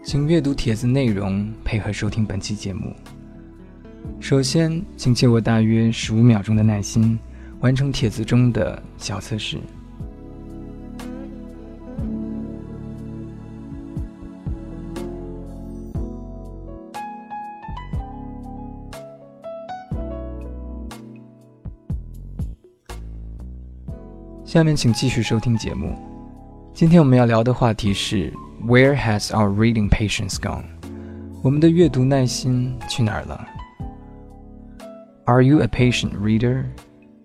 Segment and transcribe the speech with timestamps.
[0.00, 2.94] 请阅读帖子内容，配合收听本期节目。
[4.20, 7.18] 首先，请借我大约十五秒钟的耐心，
[7.60, 9.58] 完成帖子中的小测试。
[24.44, 25.96] 下面请继续收听节目。
[26.74, 28.30] 今天我们要聊的话题是
[28.65, 30.65] Where has our reading patience gone？
[31.43, 33.47] 我们的阅读耐心去哪儿了？
[35.25, 36.65] Are you a patient reader?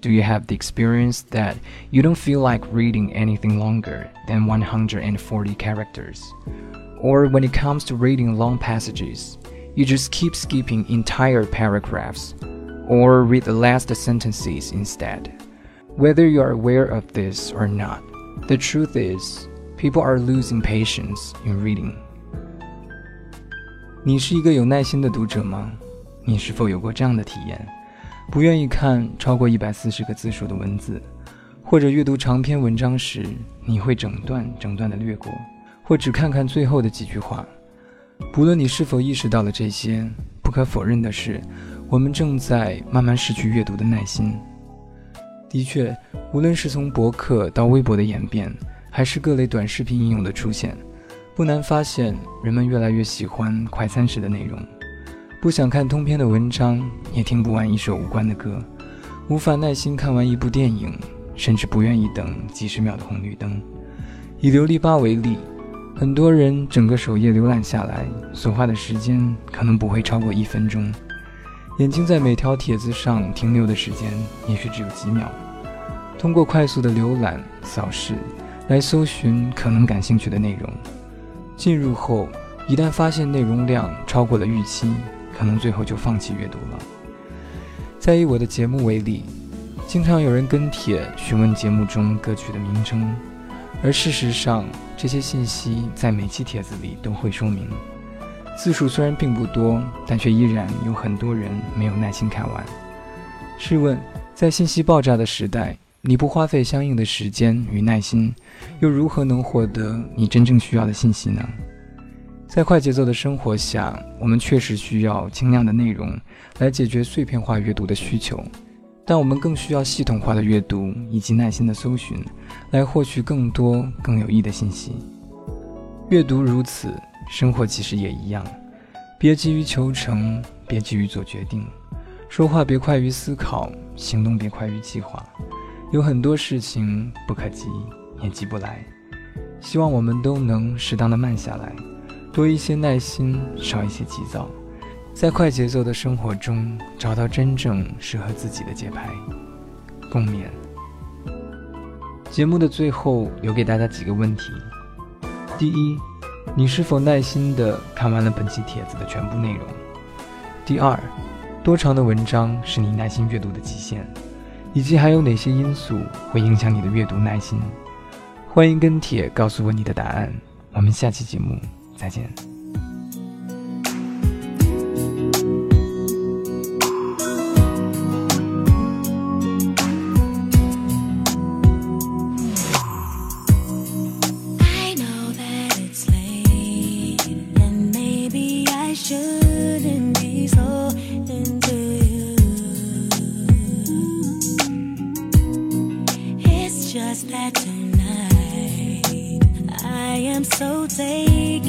[0.01, 1.55] Do you have the experience that
[1.91, 6.21] you don't feel like reading anything longer than 140 characters?
[7.01, 9.39] Or when it comes to reading long passages,
[9.75, 12.35] you just keep skipping entire paragraphs,
[12.89, 15.33] or read the last sentences instead?
[15.97, 18.03] Whether you are aware of this or not,
[18.49, 21.94] the truth is, people are losing patience in reading.
[24.04, 25.72] 你是一个有耐心的读者吗？
[26.26, 27.68] 你是否有过这样的体验？
[28.32, 31.02] 不愿意看超过一百四十个字数的文字，
[31.64, 33.26] 或者阅读长篇文章时，
[33.66, 35.32] 你会整段整段的略过，
[35.84, 37.46] 或只看看最后的几句话。
[38.34, 40.10] 不论你是否意识到了这些，
[40.42, 41.40] 不可否认的是，
[41.88, 44.38] 我们正在慢慢失去阅读的耐心。
[45.50, 45.96] 的确，
[46.34, 48.54] 无论是从博客到微博的演变，
[48.98, 50.76] 还是各类短视频应用的出现，
[51.36, 54.58] 不难发现，人们越来越喜欢快餐式的内容，
[55.40, 58.60] 不想看通篇的文章，也听不完一首无关的歌，
[59.28, 60.98] 无法耐心看完一部电影，
[61.36, 63.62] 甚至不愿意等几十秒的红绿灯。
[64.40, 65.38] 以琉璃吧为例，
[65.96, 70.92] 很多人整个首页浏览下来，所花的时间可能不会超过一分钟。
[71.78, 74.12] 眼睛在每条帖子上停留的时间
[74.48, 75.32] 也许只有几秒。
[76.18, 78.16] 通过快速的浏览、扫视
[78.68, 80.70] 来搜寻可能感兴趣的内容。
[81.56, 82.28] 进入后，
[82.68, 84.94] 一旦发现内容量超过了预期，
[85.38, 86.80] 可能最后就放弃阅读了。
[88.00, 89.24] 再以我的节目为例，
[89.88, 93.16] 经常有人跟帖询问节目中歌曲的名称，
[93.82, 97.68] 而事实上，这些信息在每期帖子里都会说明。
[98.58, 102.66] 字数虽然并不多，但却依然有很多人没有耐心看完。
[103.58, 104.00] 试问，
[104.36, 105.78] 在信息爆炸的时代，
[106.08, 108.34] 你不花费相应的时间与耐心，
[108.80, 111.46] 又如何能获得你真正需要的信息呢？
[112.48, 116.18] 在快节奏的生活下，我们确实需要精量的内容
[116.60, 118.42] 来解决碎片化阅读的需求，
[119.06, 122.24] 但我们更需要系统化的阅读以及耐心的搜寻，
[122.72, 124.94] 来获取更多更有益的信息。
[126.10, 126.88] 阅读如此。
[127.30, 128.42] 生活其实也一样，
[129.20, 131.68] 别急于求成，别急于做决定，
[132.30, 135.22] 说话别快于思考，行动别快于计划。
[135.92, 137.68] 有很多事情不可急，
[138.22, 138.84] 也急不来。
[139.62, 141.74] 希望我们都能适当的慢下来，
[142.34, 144.50] 多一些耐心，少一些急躁，
[145.14, 149.10] 在快节奏的生活中找到真正适合自己的节拍。
[150.12, 150.46] 共勉。
[152.30, 154.52] 节目的最后，留给大家几个问题：
[155.58, 155.98] 第一。
[156.56, 159.62] 你是否耐心的看完了本期帖子的全部内容？
[160.66, 160.98] 第二，
[161.64, 164.12] 多长的文章是你耐心阅读的极限？
[164.78, 166.00] 以及还有哪些因素
[166.32, 167.60] 会影响你的阅读耐心？
[168.48, 170.32] 欢迎跟帖告诉我你的答案。
[170.72, 171.60] 我们下期节目
[171.96, 172.57] 再见。
[200.38, 201.67] Am so taken.